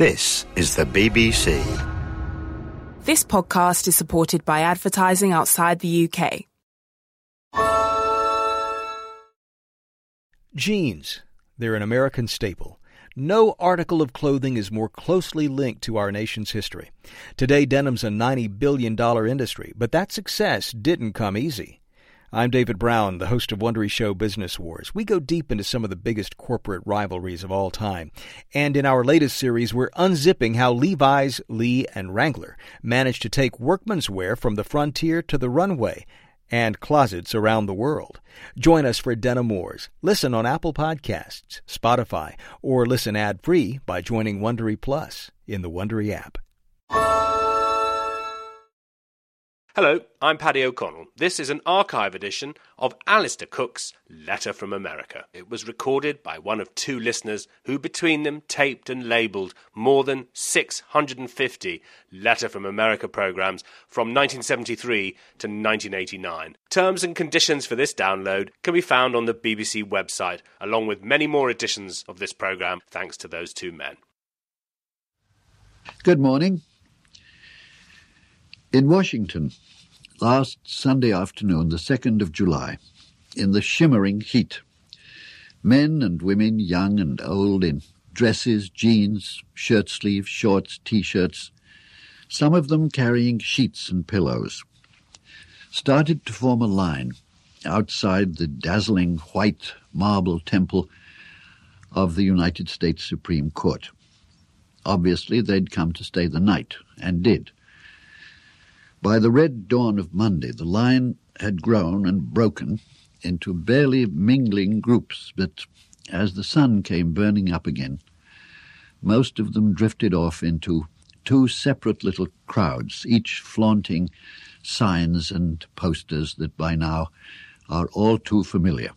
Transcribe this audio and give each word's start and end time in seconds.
This 0.00 0.46
is 0.56 0.76
the 0.76 0.86
BBC. 0.86 1.60
This 3.04 3.22
podcast 3.22 3.86
is 3.86 3.96
supported 3.96 4.46
by 4.46 4.60
advertising 4.60 5.32
outside 5.32 5.80
the 5.80 6.08
UK. 6.08 6.46
Jeans. 10.54 11.20
They're 11.58 11.74
an 11.74 11.82
American 11.82 12.28
staple. 12.28 12.80
No 13.14 13.54
article 13.58 14.00
of 14.00 14.14
clothing 14.14 14.56
is 14.56 14.72
more 14.72 14.88
closely 14.88 15.48
linked 15.48 15.82
to 15.82 15.98
our 15.98 16.10
nation's 16.10 16.52
history. 16.52 16.92
Today, 17.36 17.66
denim's 17.66 18.02
a 18.02 18.08
$90 18.08 18.58
billion 18.58 18.98
industry, 19.28 19.74
but 19.76 19.92
that 19.92 20.12
success 20.12 20.72
didn't 20.72 21.12
come 21.12 21.36
easy. 21.36 21.79
I'm 22.32 22.50
David 22.50 22.78
Brown, 22.78 23.18
the 23.18 23.26
host 23.26 23.50
of 23.50 23.58
Wondery 23.58 23.90
Show 23.90 24.14
Business 24.14 24.56
Wars. 24.56 24.94
We 24.94 25.04
go 25.04 25.18
deep 25.18 25.50
into 25.50 25.64
some 25.64 25.82
of 25.82 25.90
the 25.90 25.96
biggest 25.96 26.36
corporate 26.36 26.84
rivalries 26.86 27.42
of 27.42 27.50
all 27.50 27.72
time. 27.72 28.12
And 28.54 28.76
in 28.76 28.86
our 28.86 29.02
latest 29.02 29.36
series, 29.36 29.74
we're 29.74 29.90
unzipping 29.90 30.54
how 30.54 30.72
Levi's, 30.72 31.40
Lee, 31.48 31.86
and 31.92 32.14
Wrangler 32.14 32.56
managed 32.84 33.22
to 33.22 33.28
take 33.28 33.58
workman's 33.58 34.08
wear 34.08 34.36
from 34.36 34.54
the 34.54 34.62
frontier 34.62 35.22
to 35.22 35.36
the 35.36 35.50
runway 35.50 36.06
and 36.52 36.78
closets 36.78 37.34
around 37.34 37.66
the 37.66 37.74
world. 37.74 38.20
Join 38.56 38.86
us 38.86 38.98
for 38.98 39.16
Denim 39.16 39.48
Wars. 39.48 39.88
Listen 40.00 40.32
on 40.32 40.46
Apple 40.46 40.72
Podcasts, 40.72 41.62
Spotify, 41.66 42.34
or 42.62 42.86
listen 42.86 43.16
ad-free 43.16 43.80
by 43.86 44.00
joining 44.00 44.38
Wondery 44.38 44.80
Plus 44.80 45.32
in 45.48 45.62
the 45.62 45.70
Wondery 45.70 46.12
app. 46.12 46.38
Hello, 49.76 50.00
I'm 50.20 50.36
Paddy 50.36 50.64
O'Connell. 50.64 51.06
This 51.16 51.38
is 51.38 51.48
an 51.48 51.60
archive 51.64 52.16
edition 52.16 52.54
of 52.76 52.92
Alistair 53.06 53.46
Cooke's 53.46 53.92
Letter 54.10 54.52
from 54.52 54.72
America. 54.72 55.26
It 55.32 55.48
was 55.48 55.68
recorded 55.68 56.24
by 56.24 56.40
one 56.40 56.60
of 56.60 56.74
two 56.74 56.98
listeners 56.98 57.46
who, 57.66 57.78
between 57.78 58.24
them, 58.24 58.42
taped 58.48 58.90
and 58.90 59.08
labelled 59.08 59.54
more 59.72 60.02
than 60.02 60.26
650 60.32 61.82
Letter 62.10 62.48
from 62.48 62.66
America 62.66 63.06
programmes 63.06 63.62
from 63.86 64.08
1973 64.08 65.12
to 65.38 65.46
1989. 65.46 66.56
Terms 66.68 67.04
and 67.04 67.14
conditions 67.14 67.64
for 67.64 67.76
this 67.76 67.94
download 67.94 68.48
can 68.64 68.74
be 68.74 68.80
found 68.80 69.14
on 69.14 69.26
the 69.26 69.34
BBC 69.34 69.84
website, 69.84 70.40
along 70.60 70.88
with 70.88 71.04
many 71.04 71.28
more 71.28 71.48
editions 71.48 72.04
of 72.08 72.18
this 72.18 72.32
programme, 72.32 72.80
thanks 72.90 73.16
to 73.18 73.28
those 73.28 73.54
two 73.54 73.70
men. 73.70 73.98
Good 76.02 76.18
morning. 76.18 76.62
In 78.72 78.88
Washington, 78.88 79.50
last 80.20 80.58
Sunday 80.62 81.12
afternoon, 81.12 81.70
the 81.70 81.76
2nd 81.76 82.22
of 82.22 82.30
July, 82.30 82.78
in 83.34 83.50
the 83.50 83.60
shimmering 83.60 84.20
heat, 84.20 84.60
men 85.60 86.02
and 86.02 86.22
women, 86.22 86.60
young 86.60 87.00
and 87.00 87.20
old, 87.20 87.64
in 87.64 87.82
dresses, 88.12 88.70
jeans, 88.70 89.42
shirt 89.54 89.88
sleeves, 89.88 90.28
shorts, 90.28 90.78
t-shirts, 90.84 91.50
some 92.28 92.54
of 92.54 92.68
them 92.68 92.88
carrying 92.88 93.40
sheets 93.40 93.88
and 93.88 94.06
pillows, 94.06 94.62
started 95.72 96.24
to 96.26 96.32
form 96.32 96.62
a 96.62 96.66
line 96.66 97.10
outside 97.64 98.36
the 98.36 98.46
dazzling 98.46 99.16
white 99.32 99.74
marble 99.92 100.38
temple 100.38 100.88
of 101.90 102.14
the 102.14 102.22
United 102.22 102.68
States 102.68 103.02
Supreme 103.02 103.50
Court. 103.50 103.90
Obviously, 104.86 105.40
they'd 105.40 105.72
come 105.72 105.92
to 105.92 106.04
stay 106.04 106.28
the 106.28 106.38
night, 106.38 106.76
and 107.02 107.24
did. 107.24 107.50
By 109.02 109.18
the 109.18 109.30
red 109.30 109.66
dawn 109.66 109.98
of 109.98 110.12
Monday, 110.12 110.52
the 110.52 110.66
line 110.66 111.16
had 111.38 111.62
grown 111.62 112.06
and 112.06 112.22
broken 112.22 112.80
into 113.22 113.54
barely 113.54 114.04
mingling 114.04 114.80
groups, 114.80 115.32
but 115.34 115.64
as 116.10 116.34
the 116.34 116.44
sun 116.44 116.82
came 116.82 117.14
burning 117.14 117.50
up 117.50 117.66
again, 117.66 118.00
most 119.00 119.38
of 119.38 119.54
them 119.54 119.72
drifted 119.72 120.12
off 120.12 120.42
into 120.42 120.86
two 121.24 121.48
separate 121.48 122.04
little 122.04 122.28
crowds, 122.46 123.06
each 123.08 123.40
flaunting 123.40 124.10
signs 124.62 125.30
and 125.30 125.64
posters 125.76 126.34
that 126.34 126.56
by 126.58 126.74
now 126.74 127.08
are 127.70 127.88
all 127.94 128.18
too 128.18 128.44
familiar. 128.44 128.90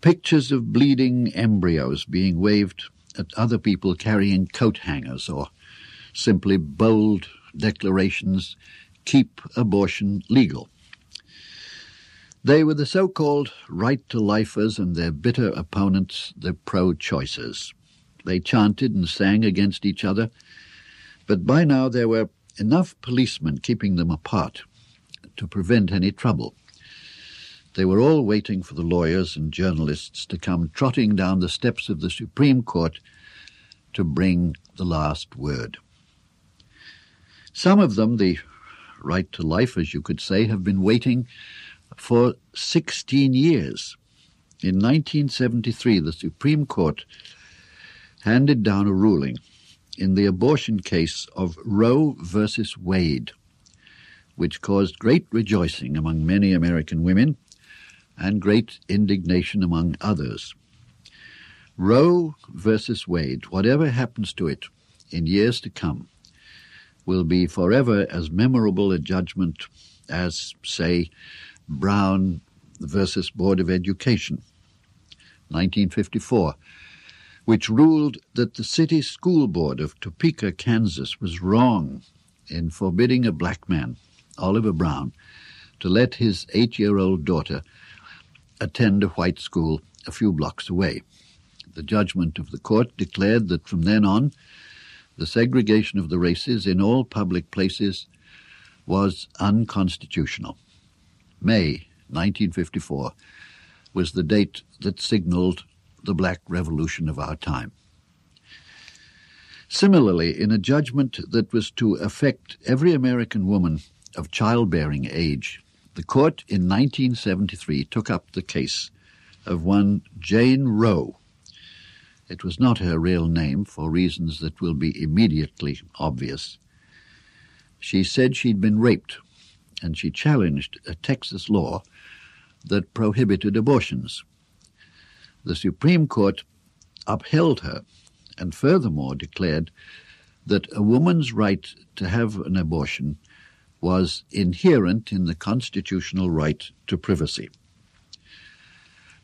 Pictures 0.00 0.50
of 0.50 0.72
bleeding 0.72 1.32
embryos 1.32 2.04
being 2.04 2.40
waved 2.40 2.84
at 3.16 3.32
other 3.36 3.58
people 3.58 3.94
carrying 3.94 4.48
coat 4.48 4.78
hangers 4.78 5.28
or 5.28 5.48
simply 6.12 6.56
bold 6.56 7.28
declarations 7.56 8.56
keep 9.04 9.40
abortion 9.56 10.22
legal. 10.28 10.68
They 12.44 12.62
were 12.62 12.74
the 12.74 12.86
so-called 12.86 13.52
right-to-lifers 13.68 14.78
and 14.78 14.94
their 14.94 15.10
bitter 15.10 15.48
opponents, 15.50 16.32
the 16.36 16.54
pro-choicers. 16.54 17.74
They 18.24 18.40
chanted 18.40 18.94
and 18.94 19.08
sang 19.08 19.44
against 19.44 19.84
each 19.84 20.04
other, 20.04 20.30
but 21.26 21.46
by 21.46 21.64
now 21.64 21.88
there 21.88 22.08
were 22.08 22.30
enough 22.58 22.94
policemen 23.00 23.58
keeping 23.58 23.96
them 23.96 24.10
apart 24.10 24.62
to 25.36 25.46
prevent 25.46 25.92
any 25.92 26.12
trouble. 26.12 26.54
They 27.74 27.84
were 27.84 28.00
all 28.00 28.24
waiting 28.24 28.62
for 28.62 28.74
the 28.74 28.82
lawyers 28.82 29.36
and 29.36 29.52
journalists 29.52 30.26
to 30.26 30.38
come 30.38 30.70
trotting 30.74 31.16
down 31.16 31.40
the 31.40 31.48
steps 31.48 31.88
of 31.88 32.00
the 32.00 32.10
Supreme 32.10 32.62
Court 32.62 32.98
to 33.94 34.04
bring 34.04 34.56
the 34.76 34.84
last 34.84 35.36
word. 35.36 35.78
Some 37.58 37.80
of 37.80 37.96
them, 37.96 38.18
the 38.18 38.38
right 39.02 39.32
to 39.32 39.42
life, 39.42 39.76
as 39.76 39.92
you 39.92 40.00
could 40.00 40.20
say, 40.20 40.46
have 40.46 40.62
been 40.62 40.80
waiting 40.80 41.26
for 41.96 42.34
16 42.54 43.34
years. 43.34 43.96
In 44.62 44.76
1973, 44.76 45.98
the 45.98 46.12
Supreme 46.12 46.66
Court 46.66 47.04
handed 48.20 48.62
down 48.62 48.86
a 48.86 48.92
ruling 48.92 49.38
in 49.98 50.14
the 50.14 50.24
abortion 50.24 50.78
case 50.78 51.26
of 51.34 51.56
Roe 51.64 52.14
versus 52.20 52.78
Wade, 52.78 53.32
which 54.36 54.62
caused 54.62 55.00
great 55.00 55.26
rejoicing 55.32 55.96
among 55.96 56.24
many 56.24 56.52
American 56.52 57.02
women 57.02 57.36
and 58.16 58.40
great 58.40 58.78
indignation 58.88 59.64
among 59.64 59.96
others. 60.00 60.54
Roe 61.76 62.36
versus 62.50 63.08
Wade, 63.08 63.46
whatever 63.46 63.90
happens 63.90 64.32
to 64.34 64.46
it 64.46 64.66
in 65.10 65.26
years 65.26 65.60
to 65.62 65.70
come, 65.70 66.08
will 67.08 67.24
be 67.24 67.46
forever 67.46 68.06
as 68.10 68.30
memorable 68.30 68.92
a 68.92 68.98
judgment 68.98 69.64
as, 70.10 70.54
say, 70.62 71.08
Brown 71.66 72.42
versus 72.80 73.30
Board 73.30 73.60
of 73.60 73.70
Education, 73.70 74.42
1954, 75.48 76.54
which 77.46 77.70
ruled 77.70 78.18
that 78.34 78.54
the 78.54 78.62
city 78.62 79.00
school 79.00 79.48
board 79.48 79.80
of 79.80 79.98
Topeka, 80.00 80.52
Kansas, 80.52 81.18
was 81.18 81.40
wrong 81.40 82.02
in 82.48 82.68
forbidding 82.68 83.24
a 83.24 83.32
black 83.32 83.66
man, 83.70 83.96
Oliver 84.36 84.72
Brown, 84.72 85.14
to 85.80 85.88
let 85.88 86.16
his 86.16 86.46
eight-year-old 86.52 87.24
daughter 87.24 87.62
attend 88.60 89.02
a 89.02 89.08
white 89.08 89.38
school 89.38 89.80
a 90.06 90.12
few 90.12 90.30
blocks 90.30 90.68
away. 90.68 91.02
The 91.74 91.82
judgment 91.82 92.38
of 92.38 92.50
the 92.50 92.58
court 92.58 92.94
declared 92.98 93.48
that 93.48 93.66
from 93.66 93.82
then 93.82 94.04
on, 94.04 94.32
the 95.18 95.26
segregation 95.26 95.98
of 95.98 96.08
the 96.08 96.18
races 96.18 96.66
in 96.66 96.80
all 96.80 97.04
public 97.04 97.50
places 97.50 98.06
was 98.86 99.28
unconstitutional. 99.38 100.56
May 101.40 101.88
1954 102.08 103.12
was 103.92 104.12
the 104.12 104.22
date 104.22 104.62
that 104.80 105.00
signaled 105.00 105.64
the 106.04 106.14
black 106.14 106.40
revolution 106.48 107.08
of 107.08 107.18
our 107.18 107.36
time. 107.36 107.72
Similarly, 109.68 110.40
in 110.40 110.50
a 110.50 110.56
judgment 110.58 111.18
that 111.30 111.52
was 111.52 111.70
to 111.72 111.94
affect 111.96 112.56
every 112.64 112.94
American 112.94 113.46
woman 113.46 113.80
of 114.16 114.30
childbearing 114.30 115.06
age, 115.10 115.62
the 115.94 116.02
court 116.02 116.44
in 116.48 116.68
1973 116.68 117.84
took 117.84 118.08
up 118.08 118.32
the 118.32 118.42
case 118.42 118.90
of 119.44 119.64
one 119.64 120.02
Jane 120.18 120.68
Roe, 120.68 121.17
it 122.28 122.44
was 122.44 122.60
not 122.60 122.78
her 122.78 122.98
real 122.98 123.26
name 123.26 123.64
for 123.64 123.90
reasons 123.90 124.40
that 124.40 124.60
will 124.60 124.74
be 124.74 125.02
immediately 125.02 125.80
obvious. 125.96 126.58
She 127.78 128.04
said 128.04 128.36
she'd 128.36 128.60
been 128.60 128.78
raped, 128.78 129.18
and 129.82 129.96
she 129.96 130.10
challenged 130.10 130.78
a 130.86 130.94
Texas 130.94 131.48
law 131.48 131.82
that 132.64 132.92
prohibited 132.94 133.56
abortions. 133.56 134.24
The 135.44 135.56
Supreme 135.56 136.06
Court 136.06 136.44
upheld 137.06 137.60
her 137.60 137.84
and 138.36 138.54
furthermore 138.54 139.14
declared 139.14 139.70
that 140.46 140.68
a 140.74 140.82
woman's 140.82 141.32
right 141.32 141.66
to 141.96 142.08
have 142.08 142.36
an 142.40 142.56
abortion 142.56 143.16
was 143.80 144.24
inherent 144.30 145.12
in 145.12 145.24
the 145.24 145.34
constitutional 145.34 146.30
right 146.30 146.70
to 146.86 146.98
privacy. 146.98 147.48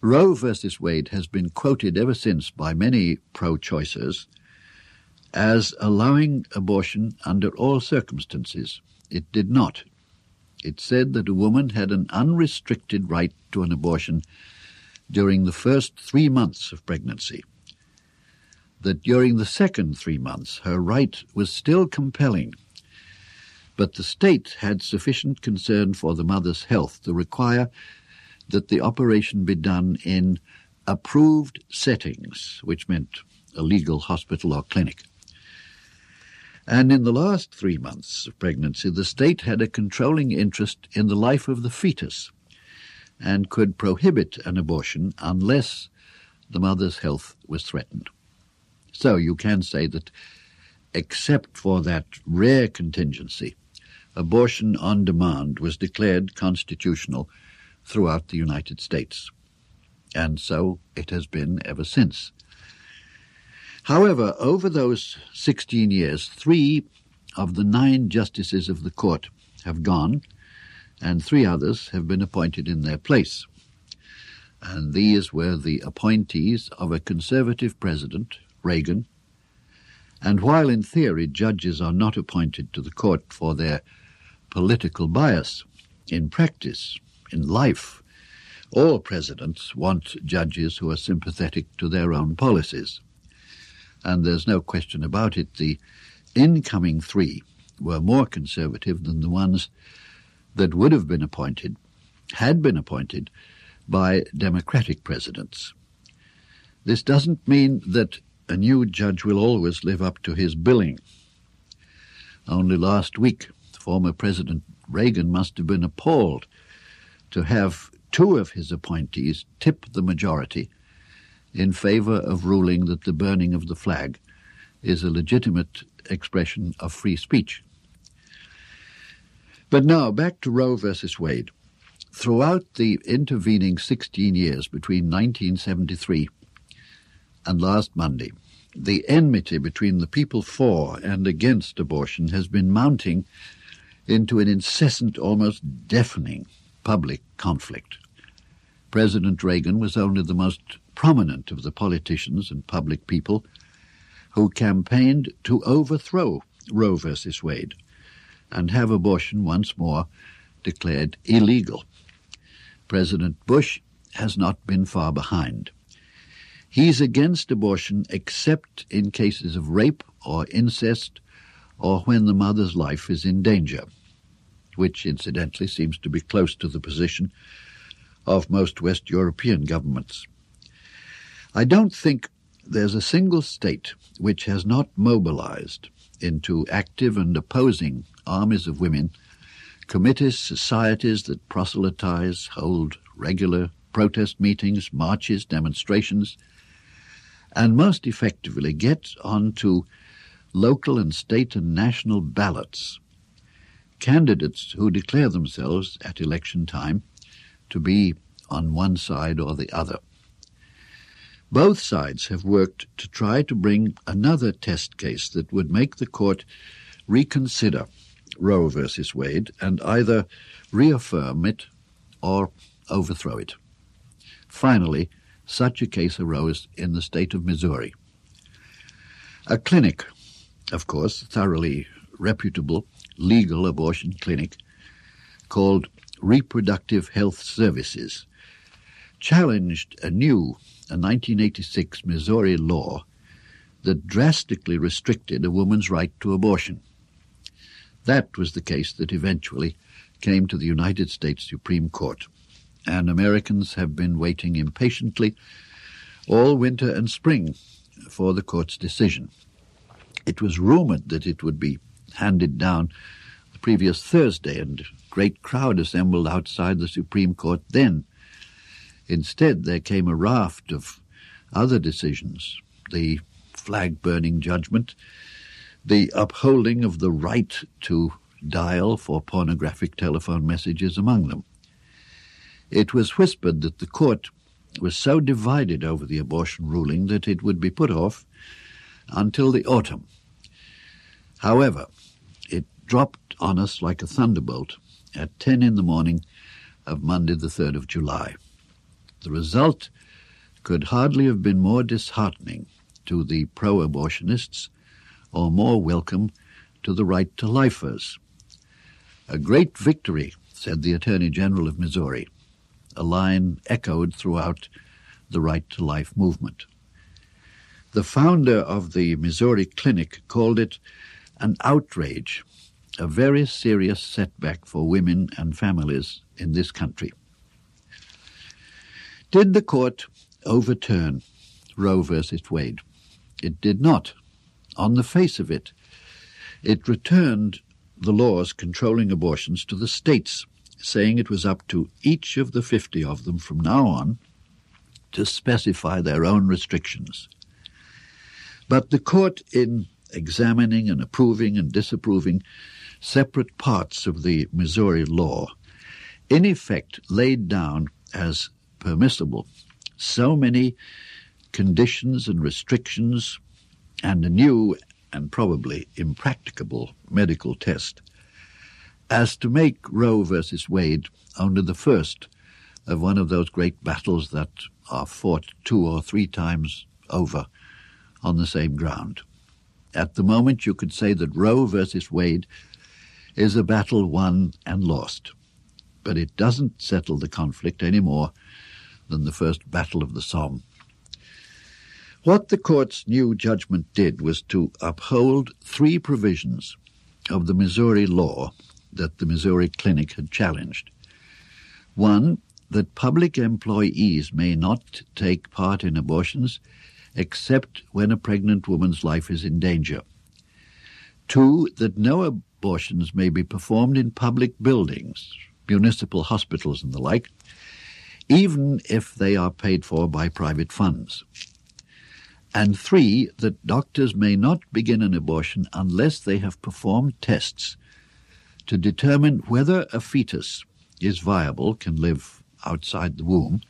Roe 0.04 0.34
versus 0.34 0.78
Wade 0.78 1.08
has 1.08 1.26
been 1.26 1.48
quoted 1.48 1.96
ever 1.96 2.12
since 2.12 2.50
by 2.50 2.74
many 2.74 3.16
pro-choicers 3.32 4.26
as 5.32 5.74
allowing 5.80 6.44
abortion 6.54 7.16
under 7.24 7.48
all 7.56 7.80
circumstances. 7.80 8.82
It 9.10 9.32
did 9.32 9.50
not. 9.50 9.84
It 10.62 10.78
said 10.78 11.14
that 11.14 11.30
a 11.30 11.34
woman 11.34 11.70
had 11.70 11.90
an 11.90 12.06
unrestricted 12.10 13.10
right 13.10 13.32
to 13.52 13.62
an 13.62 13.72
abortion 13.72 14.20
during 15.10 15.44
the 15.44 15.52
first 15.52 15.98
three 15.98 16.28
months 16.28 16.70
of 16.70 16.84
pregnancy. 16.84 17.42
that 18.82 19.02
during 19.02 19.36
the 19.36 19.46
second 19.46 19.98
three 19.98 20.18
months 20.18 20.58
her 20.64 20.78
right 20.78 21.24
was 21.34 21.50
still 21.50 21.86
compelling, 21.86 22.52
but 23.76 23.94
the 23.94 24.02
state 24.02 24.56
had 24.60 24.82
sufficient 24.82 25.40
concern 25.40 25.94
for 25.94 26.14
the 26.14 26.24
mother's 26.24 26.64
health 26.64 27.02
to 27.02 27.14
require 27.14 27.70
that 28.48 28.68
the 28.68 28.80
operation 28.80 29.44
be 29.44 29.54
done 29.54 29.96
in 30.04 30.38
approved 30.86 31.64
settings, 31.70 32.60
which 32.62 32.88
meant 32.88 33.20
a 33.56 33.62
legal 33.62 34.00
hospital 34.00 34.52
or 34.52 34.62
clinic. 34.62 35.02
And 36.66 36.90
in 36.90 37.04
the 37.04 37.12
last 37.12 37.54
three 37.54 37.78
months 37.78 38.26
of 38.26 38.38
pregnancy, 38.38 38.90
the 38.90 39.04
state 39.04 39.42
had 39.42 39.60
a 39.60 39.66
controlling 39.66 40.32
interest 40.32 40.88
in 40.92 41.08
the 41.08 41.16
life 41.16 41.46
of 41.46 41.62
the 41.62 41.70
fetus 41.70 42.32
and 43.20 43.50
could 43.50 43.78
prohibit 43.78 44.38
an 44.46 44.56
abortion 44.56 45.12
unless 45.18 45.88
the 46.50 46.60
mother's 46.60 46.98
health 46.98 47.36
was 47.46 47.64
threatened. 47.64 48.08
So 48.92 49.16
you 49.16 49.34
can 49.34 49.62
say 49.62 49.86
that, 49.88 50.10
except 50.94 51.58
for 51.58 51.82
that 51.82 52.06
rare 52.26 52.68
contingency, 52.68 53.56
abortion 54.16 54.76
on 54.76 55.04
demand 55.04 55.58
was 55.58 55.76
declared 55.76 56.34
constitutional 56.34 57.28
throughout 57.84 58.28
the 58.28 58.36
United 58.36 58.80
States. 58.80 59.30
And 60.14 60.40
so 60.40 60.78
it 60.96 61.10
has 61.10 61.26
been 61.26 61.60
ever 61.64 61.84
since. 61.84 62.32
However, 63.84 64.34
over 64.38 64.68
those 64.68 65.18
16 65.32 65.90
years, 65.90 66.28
three 66.28 66.84
of 67.36 67.54
the 67.54 67.64
nine 67.64 68.08
justices 68.08 68.68
of 68.68 68.82
the 68.82 68.90
court 68.90 69.28
have 69.64 69.82
gone, 69.82 70.22
and 71.02 71.22
three 71.22 71.44
others 71.44 71.88
have 71.90 72.08
been 72.08 72.22
appointed 72.22 72.68
in 72.68 72.82
their 72.82 72.96
place. 72.96 73.46
And 74.62 74.94
these 74.94 75.32
were 75.32 75.56
the 75.56 75.82
appointees 75.84 76.70
of 76.78 76.92
a 76.92 77.00
conservative 77.00 77.78
president, 77.80 78.38
Reagan, 78.62 79.06
and 80.22 80.40
while 80.40 80.70
in 80.70 80.82
theory 80.82 81.26
judges 81.26 81.82
are 81.82 81.92
not 81.92 82.16
appointed 82.16 82.72
to 82.72 82.80
the 82.80 82.90
court 82.90 83.30
for 83.30 83.54
their 83.54 83.82
political 84.48 85.06
bias, 85.08 85.64
in 86.08 86.30
practice, 86.30 86.98
in 87.34 87.46
life, 87.46 88.02
all 88.70 88.98
presidents 88.98 89.74
want 89.76 90.16
judges 90.24 90.78
who 90.78 90.90
are 90.90 90.96
sympathetic 90.96 91.66
to 91.76 91.88
their 91.88 92.12
own 92.12 92.36
policies. 92.36 93.00
And 94.04 94.24
there's 94.24 94.46
no 94.46 94.60
question 94.60 95.04
about 95.04 95.36
it, 95.36 95.54
the 95.54 95.78
incoming 96.34 97.00
three 97.00 97.42
were 97.80 98.00
more 98.00 98.26
conservative 98.26 99.04
than 99.04 99.20
the 99.20 99.30
ones 99.30 99.68
that 100.54 100.74
would 100.74 100.92
have 100.92 101.08
been 101.08 101.22
appointed, 101.22 101.76
had 102.34 102.62
been 102.62 102.76
appointed, 102.76 103.30
by 103.88 104.24
Democratic 104.36 105.04
presidents. 105.04 105.74
This 106.84 107.02
doesn't 107.02 107.46
mean 107.46 107.82
that 107.86 108.20
a 108.48 108.56
new 108.56 108.86
judge 108.86 109.24
will 109.24 109.38
always 109.38 109.84
live 109.84 110.00
up 110.00 110.22
to 110.22 110.34
his 110.34 110.54
billing. 110.54 110.98
Only 112.48 112.76
last 112.76 113.18
week, 113.18 113.48
former 113.78 114.12
President 114.12 114.62
Reagan 114.88 115.30
must 115.30 115.58
have 115.58 115.66
been 115.66 115.84
appalled 115.84 116.46
to 117.34 117.42
have 117.42 117.90
two 118.12 118.38
of 118.38 118.52
his 118.52 118.70
appointees 118.70 119.44
tip 119.58 119.86
the 119.92 120.02
majority 120.02 120.70
in 121.52 121.72
favor 121.72 122.18
of 122.20 122.46
ruling 122.46 122.84
that 122.84 123.02
the 123.02 123.12
burning 123.12 123.54
of 123.54 123.66
the 123.66 123.74
flag 123.74 124.20
is 124.82 125.02
a 125.02 125.10
legitimate 125.10 125.82
expression 126.08 126.72
of 126.78 126.92
free 126.92 127.16
speech. 127.16 127.64
But 129.68 129.84
now, 129.84 130.12
back 130.12 130.40
to 130.42 130.50
Roe 130.52 130.76
versus 130.76 131.18
Wade. 131.18 131.50
Throughout 132.12 132.74
the 132.74 133.00
intervening 133.04 133.78
16 133.78 134.36
years 134.36 134.68
between 134.68 135.06
1973 135.06 136.28
and 137.46 137.60
last 137.60 137.96
Monday, 137.96 138.30
the 138.76 139.04
enmity 139.08 139.58
between 139.58 139.98
the 139.98 140.06
people 140.06 140.42
for 140.42 141.00
and 141.02 141.26
against 141.26 141.80
abortion 141.80 142.28
has 142.28 142.46
been 142.46 142.70
mounting 142.70 143.24
into 144.06 144.38
an 144.38 144.46
incessant, 144.46 145.18
almost 145.18 145.88
deafening 145.88 146.46
public 146.84 147.22
conflict. 147.36 147.98
President 148.90 149.42
Reagan 149.42 149.80
was 149.80 149.96
only 149.96 150.22
the 150.22 150.34
most 150.34 150.78
prominent 150.94 151.50
of 151.50 151.62
the 151.62 151.72
politicians 151.72 152.50
and 152.50 152.66
public 152.66 153.06
people 153.06 153.44
who 154.30 154.48
campaigned 154.50 155.32
to 155.44 155.62
overthrow 155.62 156.42
Roe 156.70 156.96
versus 156.96 157.42
Wade 157.42 157.74
and 158.50 158.70
have 158.70 158.90
abortion 158.90 159.44
once 159.44 159.76
more 159.76 160.06
declared 160.62 161.16
illegal. 161.24 161.84
President 162.88 163.44
Bush 163.46 163.80
has 164.14 164.38
not 164.38 164.64
been 164.66 164.84
far 164.84 165.12
behind. 165.12 165.70
He's 166.68 167.00
against 167.00 167.50
abortion 167.50 168.04
except 168.10 168.86
in 168.90 169.10
cases 169.10 169.56
of 169.56 169.70
rape 169.70 170.04
or 170.24 170.46
incest 170.50 171.20
or 171.78 172.00
when 172.00 172.26
the 172.26 172.34
mother's 172.34 172.76
life 172.76 173.10
is 173.10 173.24
in 173.24 173.42
danger, 173.42 173.84
which 174.76 175.06
incidentally 175.06 175.66
seems 175.66 175.98
to 175.98 176.08
be 176.08 176.20
close 176.20 176.54
to 176.56 176.68
the 176.68 176.80
position 176.80 177.32
of 178.26 178.50
most 178.50 178.80
West 178.80 179.10
European 179.10 179.64
governments. 179.64 180.26
I 181.54 181.64
don't 181.64 181.94
think 181.94 182.28
there's 182.66 182.94
a 182.94 183.02
single 183.02 183.42
state 183.42 183.94
which 184.18 184.46
has 184.46 184.64
not 184.64 184.88
mobilized 184.96 185.90
into 186.20 186.66
active 186.70 187.16
and 187.16 187.36
opposing 187.36 188.04
armies 188.26 188.66
of 188.66 188.80
women 188.80 189.10
committees, 189.86 190.38
societies 190.38 191.24
that 191.24 191.48
proselytize, 191.48 192.48
hold 192.54 192.96
regular 193.16 193.70
protest 193.92 194.40
meetings, 194.40 194.92
marches, 194.92 195.44
demonstrations, 195.44 196.36
and 197.54 197.76
most 197.76 198.06
effectively 198.06 198.72
get 198.72 199.10
onto 199.22 199.82
local 200.52 200.98
and 200.98 201.14
state 201.14 201.54
and 201.54 201.74
national 201.74 202.20
ballots 202.20 202.98
candidates 203.98 204.72
who 204.76 204.90
declare 204.90 205.28
themselves 205.28 205.98
at 206.02 206.20
election 206.20 206.66
time 206.66 207.02
to 207.70 207.80
be 207.80 208.14
on 208.50 208.74
one 208.74 208.96
side 208.96 209.40
or 209.40 209.54
the 209.54 209.70
other. 209.72 209.98
Both 211.50 211.80
sides 211.80 212.28
have 212.28 212.44
worked 212.44 212.86
to 212.98 213.08
try 213.08 213.42
to 213.42 213.54
bring 213.54 213.96
another 214.06 214.52
test 214.52 214.96
case 214.96 215.28
that 215.30 215.52
would 215.52 215.70
make 215.70 215.96
the 215.96 216.06
court 216.06 216.44
reconsider 217.06 217.86
Roe 218.38 218.68
versus 218.68 219.14
Wade 219.14 219.50
and 219.60 219.80
either 219.82 220.26
reaffirm 220.72 221.44
it 221.44 221.66
or 222.22 222.50
overthrow 222.90 223.36
it. 223.36 223.54
Finally, 224.48 225.08
such 225.46 225.82
a 225.82 225.86
case 225.86 226.18
arose 226.18 226.68
in 226.76 226.92
the 226.92 227.02
state 227.02 227.34
of 227.34 227.44
Missouri. 227.44 227.92
A 229.46 229.58
clinic, 229.58 230.04
of 230.72 230.86
course, 230.86 231.22
thoroughly 231.22 231.86
reputable 232.18 232.86
legal 233.16 233.66
abortion 233.66 234.12
clinic 234.12 234.56
called 235.48 235.88
Reproductive 236.20 237.08
Health 237.08 237.42
Services, 237.42 238.26
challenged 239.20 239.98
a 240.02 240.10
new 240.10 240.56
a 240.90 240.98
1986 240.98 242.04
Missouri 242.04 242.56
law 242.56 243.04
that 243.82 244.06
drastically 244.06 244.76
restricted 244.78 245.44
a 245.44 245.50
woman's 245.50 245.90
right 245.90 246.12
to 246.20 246.32
abortion. 246.32 246.80
That 248.04 248.36
was 248.36 248.52
the 248.52 248.60
case 248.60 248.92
that 248.94 249.12
eventually 249.12 249.76
came 250.20 250.46
to 250.48 250.58
the 250.58 250.66
United 250.66 251.10
States 251.10 251.48
Supreme 251.48 251.88
Court, 251.88 252.26
and 252.86 253.08
Americans 253.08 253.74
have 253.74 253.96
been 253.96 254.18
waiting 254.18 254.56
impatiently 254.56 255.34
all 256.28 256.56
winter 256.56 256.90
and 256.94 257.08
spring 257.10 257.54
for 258.10 258.34
the 258.34 258.42
court's 258.42 258.76
decision. 258.76 259.30
It 260.26 260.42
was 260.42 260.58
rumored 260.58 261.08
that 261.08 261.26
it 261.26 261.42
would 261.42 261.58
be 261.58 261.78
handed 262.16 262.58
down 262.58 262.90
the 263.52 263.58
previous 263.58 264.02
Thursday, 264.02 264.58
and 264.58 264.80
a 264.80 264.84
great 265.10 265.42
crowd 265.42 265.78
assembled 265.78 266.28
outside 266.28 266.78
the 266.78 266.88
Supreme 266.88 267.34
Court 267.34 267.62
then. 267.70 268.04
Instead, 269.06 269.64
there 269.64 269.80
came 269.80 270.08
a 270.08 270.14
raft 270.14 270.72
of 270.72 271.00
other 271.52 271.78
decisions 271.78 272.60
the 272.90 273.20
flag 273.52 274.02
burning 274.02 274.40
judgment, 274.40 274.94
the 275.84 276.10
upholding 276.14 276.84
of 276.84 276.98
the 276.98 277.10
right 277.10 277.62
to 277.80 278.12
dial 278.46 278.96
for 278.96 279.20
pornographic 279.20 279.96
telephone 279.96 280.46
messages 280.46 280.98
among 280.98 281.28
them. 281.28 281.44
It 282.70 282.92
was 282.92 283.16
whispered 283.16 283.60
that 283.62 283.78
the 283.78 283.86
court 283.86 284.28
was 284.80 284.96
so 284.96 285.20
divided 285.20 285.84
over 285.84 286.04
the 286.04 286.18
abortion 286.18 286.68
ruling 286.68 287.06
that 287.06 287.28
it 287.28 287.42
would 287.42 287.60
be 287.60 287.70
put 287.70 287.90
off 287.90 288.26
until 289.08 289.52
the 289.52 289.64
autumn. 289.64 290.06
However, 291.38 291.86
dropped 292.86 293.34
on 293.40 293.58
us 293.58 293.82
like 293.82 294.02
a 294.02 294.06
thunderbolt 294.06 294.76
at 295.14 295.38
10 295.38 295.62
in 295.62 295.74
the 295.74 295.82
morning 295.82 296.20
of 296.86 297.02
Monday, 297.02 297.34
the 297.34 297.46
3rd 297.46 297.76
of 297.76 297.86
July. 297.86 298.34
The 299.22 299.30
result 299.30 299.90
could 300.62 300.84
hardly 300.84 301.26
have 301.26 301.42
been 301.42 301.60
more 301.60 301.82
disheartening 301.82 302.66
to 303.06 303.24
the 303.24 303.46
pro 303.46 303.76
abortionists 303.76 304.68
or 305.32 305.50
more 305.50 305.80
welcome 305.80 306.30
to 306.82 306.94
the 306.94 307.04
right 307.04 307.34
to 307.36 307.46
lifers. 307.46 308.18
A 309.28 309.38
great 309.38 309.76
victory, 309.78 310.34
said 310.52 310.82
the 310.82 310.92
Attorney 310.92 311.30
General 311.30 311.68
of 311.68 311.78
Missouri, 311.78 312.28
a 312.96 313.02
line 313.02 313.60
echoed 313.66 314.14
throughout 314.14 314.68
the 315.30 315.40
right 315.40 315.68
to 315.70 315.84
life 315.84 316.16
movement. 316.16 316.66
The 317.92 318.04
founder 318.04 318.58
of 318.58 318.92
the 318.92 319.16
Missouri 319.16 319.64
Clinic 319.64 320.22
called 320.28 320.58
it 320.58 320.78
an 321.38 321.56
outrage, 321.62 322.44
a 322.98 323.06
very 323.06 323.46
serious 323.46 324.00
setback 324.00 324.66
for 324.66 324.88
women 324.88 325.28
and 325.36 325.56
families 325.56 326.22
in 326.36 326.52
this 326.52 326.70
country. 326.70 327.12
Did 329.30 329.52
the 329.52 329.62
court 329.62 330.06
overturn 330.46 331.22
Roe 331.76 332.02
versus 332.02 332.50
Wade? 332.50 332.78
It 333.42 333.60
did 333.60 333.80
not. 333.80 334.14
On 334.76 334.94
the 334.94 335.02
face 335.02 335.40
of 335.40 335.50
it, 335.50 335.72
it 336.62 336.88
returned 336.88 337.60
the 337.96 338.12
laws 338.12 338.52
controlling 338.52 339.10
abortions 339.10 339.64
to 339.66 339.76
the 339.76 339.88
states, 339.88 340.46
saying 340.78 341.18
it 341.18 341.30
was 341.30 341.44
up 341.44 341.66
to 341.68 341.88
each 342.02 342.36
of 342.36 342.52
the 342.52 342.62
50 342.62 343.04
of 343.04 343.24
them 343.24 343.38
from 343.38 343.60
now 343.60 343.86
on 343.86 344.18
to 345.12 345.24
specify 345.24 346.00
their 346.00 346.24
own 346.24 346.46
restrictions. 346.46 347.28
But 348.68 348.90
the 348.90 348.98
court, 348.98 349.42
in 349.52 349.86
examining 350.12 350.88
and 350.88 351.02
approving 351.02 351.58
and 351.58 351.72
disapproving 351.72 352.42
separate 353.04 353.56
parts 353.58 354.06
of 354.06 354.22
the 354.22 354.48
Missouri 354.50 355.04
law, 355.04 355.46
in 356.30 356.46
effect 356.46 356.98
laid 357.10 357.48
down 357.48 357.86
as 358.14 358.48
permissible 358.78 359.46
so 359.96 360.34
many 360.34 360.74
conditions 361.52 362.28
and 362.28 362.42
restrictions 362.42 363.38
and 364.02 364.24
a 364.24 364.30
new 364.30 364.74
and 365.12 365.30
probably 365.30 365.86
impracticable 365.96 366.94
medical 367.10 367.54
test 367.54 368.00
as 369.10 369.36
to 369.36 369.50
make 369.50 369.76
Roe 369.90 370.22
versus 370.22 370.68
Wade 370.68 371.06
only 371.38 371.60
the 371.60 371.74
first 371.74 372.28
of 372.86 373.02
one 373.02 373.18
of 373.18 373.28
those 373.28 373.50
great 373.50 373.84
battles 373.84 374.30
that 374.30 374.50
are 374.90 375.06
fought 375.06 375.52
two 375.64 375.86
or 375.86 376.00
three 376.00 376.26
times 376.26 376.86
over 377.10 377.46
on 378.22 378.38
the 378.38 378.46
same 378.46 378.74
ground. 378.76 379.20
At 379.94 380.14
the 380.14 380.24
moment, 380.24 380.64
you 380.64 380.74
could 380.74 380.92
say 380.92 381.12
that 381.12 381.36
Roe 381.36 381.66
versus 381.66 382.10
Wade 382.10 382.46
is 383.36 383.56
a 383.56 383.64
battle 383.64 384.06
won 384.06 384.52
and 384.66 384.84
lost, 384.84 385.32
but 386.02 386.16
it 386.16 386.36
doesn't 386.36 386.80
settle 386.80 387.18
the 387.18 387.28
conflict 387.28 387.82
any 387.82 388.00
more 388.00 388.32
than 389.08 389.24
the 389.24 389.32
first 389.32 389.70
Battle 389.70 390.02
of 390.02 390.14
the 390.14 390.22
Somme. 390.22 390.62
What 392.22 392.48
the 392.48 392.58
court's 392.58 393.06
new 393.06 393.34
judgment 393.34 393.92
did 393.92 394.22
was 394.22 394.40
to 394.42 394.72
uphold 394.80 395.50
three 395.62 395.98
provisions 395.98 396.76
of 397.28 397.46
the 397.46 397.54
Missouri 397.54 398.06
law 398.06 398.52
that 398.92 399.18
the 399.18 399.26
Missouri 399.26 399.68
Clinic 399.68 400.12
had 400.14 400.30
challenged. 400.30 400.90
One, 401.94 402.38
that 402.70 402.94
public 402.94 403.36
employees 403.36 404.32
may 404.32 404.56
not 404.56 405.02
take 405.14 405.50
part 405.50 405.84
in 405.84 405.96
abortions 405.96 406.60
except 407.14 407.82
when 407.92 408.10
a 408.10 408.16
pregnant 408.16 408.66
woman's 408.66 409.04
life 409.04 409.30
is 409.30 409.44
in 409.44 409.60
danger. 409.60 410.00
Two, 411.28 411.68
that 411.76 411.96
no 411.96 412.42
abortions 412.64 413.14
may 413.14 413.28
be 413.28 413.42
performed 413.42 413.98
in 413.98 414.10
public 414.10 414.54
buildings, 414.62 415.30
municipal 415.68 416.22
hospitals 416.22 416.82
and 416.82 416.94
the 416.94 416.98
like, 416.98 417.28
even 418.30 418.80
if 418.88 419.14
they 419.14 419.36
are 419.36 419.50
paid 419.50 419.84
for 419.84 420.08
by 420.08 420.30
private 420.30 420.72
funds. 420.72 421.24
And 422.54 422.78
three, 422.78 423.28
that 423.36 423.66
doctors 423.66 424.14
may 424.14 424.34
not 424.34 424.60
begin 424.72 425.02
an 425.02 425.12
abortion 425.12 425.66
unless 425.74 426.18
they 426.18 426.38
have 426.38 426.62
performed 426.62 427.20
tests 427.20 427.76
to 428.66 428.78
determine 428.78 429.40
whether 429.40 429.84
a 429.92 430.00
fetus 430.00 430.64
is 431.02 431.18
viable, 431.18 431.74
can 431.74 431.96
live 431.96 432.42
outside 432.64 433.18
the 433.18 433.24
womb, 433.24 433.60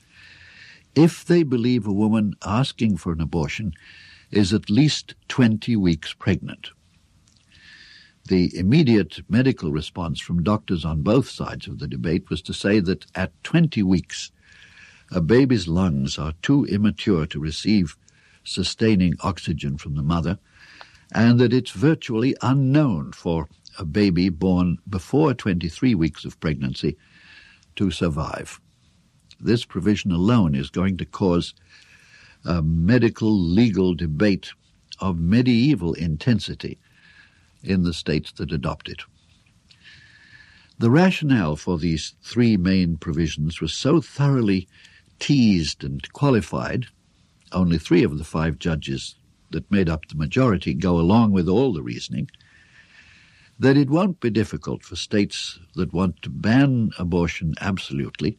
if 0.95 1.25
they 1.25 1.43
believe 1.43 1.85
a 1.85 1.93
woman 1.93 2.37
asking 2.47 2.97
for 2.99 3.11
an 3.11 3.21
abortion 3.21 3.73
is 4.31 4.53
at 4.53 4.71
least 4.71 5.17
20 5.27 5.75
weeks 5.75 6.13
pregnant. 6.13 6.71
The 8.26 8.57
immediate 8.57 9.21
medical 9.28 9.71
response 9.71 10.19
from 10.19 10.43
doctors 10.43 10.83
on 10.83 11.02
both 11.02 11.28
sides 11.28 11.69
of 11.69 11.78
the 11.78 11.87
debate 11.87 12.31
was 12.31 12.40
to 12.43 12.54
say 12.54 12.81
that 12.81 13.04
at 13.14 13.33
20 13.45 13.83
weeks, 13.83 14.33
a 15.11 15.21
baby's 15.21 15.69
lungs 15.69 16.19
are 16.19 16.33
too 16.40 16.64
immature 16.64 17.26
to 17.26 17.38
receive 17.38 17.99
sustaining 18.43 19.14
oxygen 19.21 19.76
from 19.76 19.95
the 19.95 20.02
mother, 20.02 20.38
and 21.12 21.38
that 21.38 21.52
it's 21.52 21.73
virtually 21.73 22.35
unknown 22.40 23.12
for 23.12 23.47
a 23.78 23.85
baby 23.85 24.31
born 24.31 24.78
before 24.88 25.35
23 25.35 25.95
weeks 25.95 26.25
of 26.25 26.40
pregnancy 26.40 26.97
to 27.76 27.90
survive. 27.90 28.59
This 29.38 29.66
provision 29.66 30.12
alone 30.12 30.54
is 30.54 30.71
going 30.71 30.97
to 30.97 31.04
cause 31.04 31.54
a 32.47 32.62
medical 32.62 33.38
legal 33.38 33.95
debate 33.95 34.52
of 34.99 35.19
medieval 35.19 35.93
intensity 35.93 36.78
in 37.66 37.83
the 37.83 37.92
states 37.92 38.33
that 38.33 38.52
adopt 38.52 38.88
it. 38.88 39.02
The 40.78 40.90
rationale 40.90 41.56
for 41.56 41.78
these 41.78 42.14
three 42.23 42.56
main 42.56 42.97
provisions 42.97 43.61
was 43.61 43.73
so 43.73 44.00
thoroughly 44.00 44.68
teased 45.21 45.85
and 45.85 46.12
qualified, 46.12 46.87
only 47.52 47.78
three 47.78 48.02
of 48.02 48.18
the 48.18 48.25
five 48.25 48.59
judges 48.59 49.14
that 49.50 49.71
made 49.71 49.88
up 49.88 50.06
the 50.09 50.16
majority 50.16 50.75
go 50.75 50.99
along 50.99 51.30
with 51.30 51.49
all 51.49 51.73
the 51.73 51.83
reasoning, 51.83 52.28
that 53.59 53.76
it 53.76 53.88
won't 53.88 54.18
be 54.18 54.30
difficult 54.30 54.83
for 54.83 54.97
states 54.97 55.61
that 55.76 55.92
want 55.92 56.21
to 56.23 56.30
ban 56.30 56.90
abortion 56.99 57.54
absolutely 57.61 58.37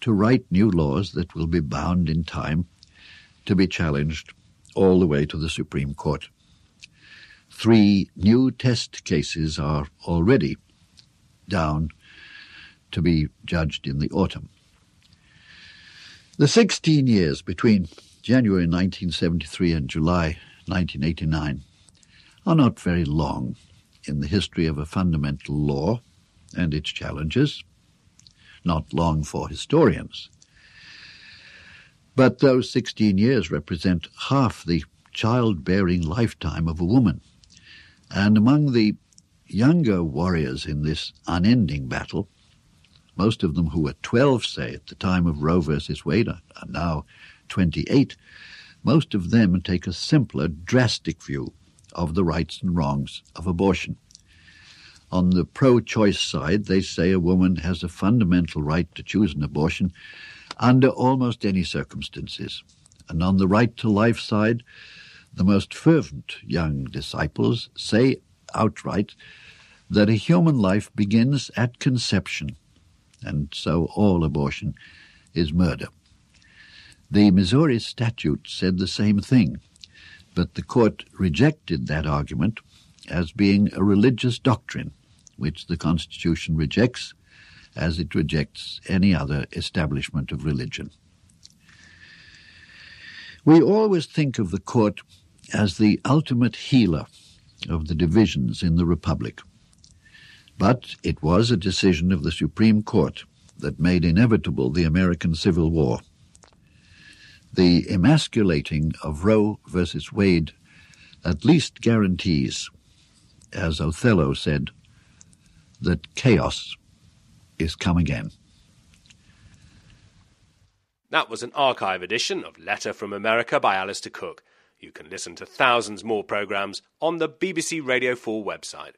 to 0.00 0.12
write 0.12 0.44
new 0.50 0.70
laws 0.70 1.12
that 1.12 1.34
will 1.34 1.48
be 1.48 1.60
bound 1.60 2.08
in 2.08 2.22
time 2.22 2.66
to 3.46 3.56
be 3.56 3.66
challenged 3.66 4.32
all 4.76 5.00
the 5.00 5.06
way 5.06 5.26
to 5.26 5.36
the 5.36 5.50
Supreme 5.50 5.92
Court. 5.94 6.28
Three 7.58 8.08
new 8.14 8.52
test 8.52 9.02
cases 9.02 9.58
are 9.58 9.88
already 10.06 10.58
down 11.48 11.88
to 12.92 13.02
be 13.02 13.30
judged 13.44 13.88
in 13.88 13.98
the 13.98 14.08
autumn. 14.10 14.48
The 16.36 16.46
16 16.46 17.08
years 17.08 17.42
between 17.42 17.88
January 18.22 18.68
1973 18.68 19.72
and 19.72 19.90
July 19.90 20.38
1989 20.66 21.64
are 22.46 22.54
not 22.54 22.78
very 22.78 23.04
long 23.04 23.56
in 24.04 24.20
the 24.20 24.28
history 24.28 24.66
of 24.66 24.78
a 24.78 24.86
fundamental 24.86 25.56
law 25.56 26.00
and 26.56 26.72
its 26.72 26.90
challenges, 26.90 27.64
not 28.64 28.94
long 28.94 29.24
for 29.24 29.48
historians. 29.48 30.30
But 32.14 32.38
those 32.38 32.70
16 32.70 33.18
years 33.18 33.50
represent 33.50 34.06
half 34.28 34.64
the 34.64 34.84
childbearing 35.12 36.02
lifetime 36.02 36.68
of 36.68 36.80
a 36.80 36.84
woman. 36.84 37.20
And 38.10 38.36
among 38.36 38.72
the 38.72 38.96
younger 39.46 40.02
warriors 40.02 40.66
in 40.66 40.82
this 40.82 41.12
unending 41.26 41.88
battle, 41.88 42.28
most 43.16 43.42
of 43.42 43.54
them 43.54 43.66
who 43.68 43.82
were 43.82 43.94
12, 44.02 44.44
say, 44.46 44.74
at 44.74 44.86
the 44.86 44.94
time 44.94 45.26
of 45.26 45.42
Roe 45.42 45.60
versus 45.60 46.04
Wade, 46.04 46.28
are 46.28 46.40
now 46.66 47.04
28. 47.48 48.16
Most 48.84 49.14
of 49.14 49.30
them 49.30 49.60
take 49.60 49.86
a 49.86 49.92
simpler, 49.92 50.48
drastic 50.48 51.22
view 51.22 51.52
of 51.92 52.14
the 52.14 52.24
rights 52.24 52.62
and 52.62 52.76
wrongs 52.76 53.22
of 53.34 53.46
abortion. 53.46 53.96
On 55.10 55.30
the 55.30 55.44
pro 55.44 55.80
choice 55.80 56.20
side, 56.20 56.66
they 56.66 56.80
say 56.80 57.10
a 57.10 57.18
woman 57.18 57.56
has 57.56 57.82
a 57.82 57.88
fundamental 57.88 58.62
right 58.62 58.92
to 58.94 59.02
choose 59.02 59.34
an 59.34 59.42
abortion 59.42 59.92
under 60.58 60.88
almost 60.88 61.44
any 61.44 61.64
circumstances. 61.64 62.62
And 63.08 63.22
on 63.22 63.38
the 63.38 63.48
right 63.48 63.74
to 63.78 63.88
life 63.88 64.20
side, 64.20 64.62
the 65.32 65.44
most 65.44 65.74
fervent 65.74 66.36
young 66.44 66.84
disciples 66.84 67.70
say 67.76 68.16
outright 68.54 69.14
that 69.90 70.08
a 70.08 70.14
human 70.14 70.58
life 70.58 70.90
begins 70.94 71.50
at 71.56 71.78
conception 71.78 72.56
and 73.22 73.48
so 73.52 73.88
all 73.94 74.24
abortion 74.24 74.74
is 75.34 75.52
murder. 75.52 75.88
The 77.10 77.30
Missouri 77.30 77.78
statute 77.78 78.46
said 78.48 78.78
the 78.78 78.86
same 78.86 79.20
thing, 79.20 79.60
but 80.34 80.54
the 80.54 80.62
court 80.62 81.04
rejected 81.18 81.86
that 81.86 82.06
argument 82.06 82.60
as 83.08 83.32
being 83.32 83.72
a 83.72 83.82
religious 83.82 84.38
doctrine, 84.38 84.92
which 85.36 85.66
the 85.66 85.76
Constitution 85.76 86.56
rejects 86.56 87.14
as 87.74 87.98
it 87.98 88.14
rejects 88.14 88.80
any 88.88 89.14
other 89.14 89.46
establishment 89.52 90.32
of 90.32 90.44
religion. 90.44 90.90
We 93.44 93.60
always 93.62 94.06
think 94.06 94.38
of 94.38 94.50
the 94.50 94.60
court 94.60 95.00
as 95.52 95.78
the 95.78 96.00
ultimate 96.04 96.56
healer 96.56 97.06
of 97.68 97.88
the 97.88 97.94
divisions 97.94 98.62
in 98.62 98.76
the 98.76 98.86
Republic. 98.86 99.40
But 100.58 100.96
it 101.02 101.22
was 101.22 101.50
a 101.50 101.56
decision 101.56 102.12
of 102.12 102.22
the 102.22 102.32
Supreme 102.32 102.82
Court 102.82 103.24
that 103.58 103.80
made 103.80 104.04
inevitable 104.04 104.70
the 104.70 104.84
American 104.84 105.34
Civil 105.34 105.70
War. 105.70 106.00
The 107.52 107.86
emasculating 107.90 108.92
of 109.02 109.24
Roe 109.24 109.58
versus 109.68 110.12
Wade 110.12 110.52
at 111.24 111.44
least 111.44 111.80
guarantees, 111.80 112.70
as 113.52 113.80
Othello 113.80 114.34
said, 114.34 114.70
that 115.80 116.14
chaos 116.14 116.76
is 117.58 117.74
come 117.74 117.96
again. 117.96 118.30
That 121.10 121.30
was 121.30 121.42
an 121.42 121.52
archive 121.54 122.02
edition 122.02 122.44
of 122.44 122.58
Letter 122.58 122.92
from 122.92 123.14
America 123.14 123.58
by 123.58 123.76
Alistair 123.76 124.10
Cooke. 124.10 124.42
You 124.78 124.92
can 124.92 125.08
listen 125.08 125.34
to 125.36 125.46
thousands 125.46 126.04
more 126.04 126.22
programmes 126.22 126.82
on 127.00 127.16
the 127.16 127.30
BBC 127.30 127.84
Radio 127.84 128.14
4 128.14 128.44
website. 128.44 128.92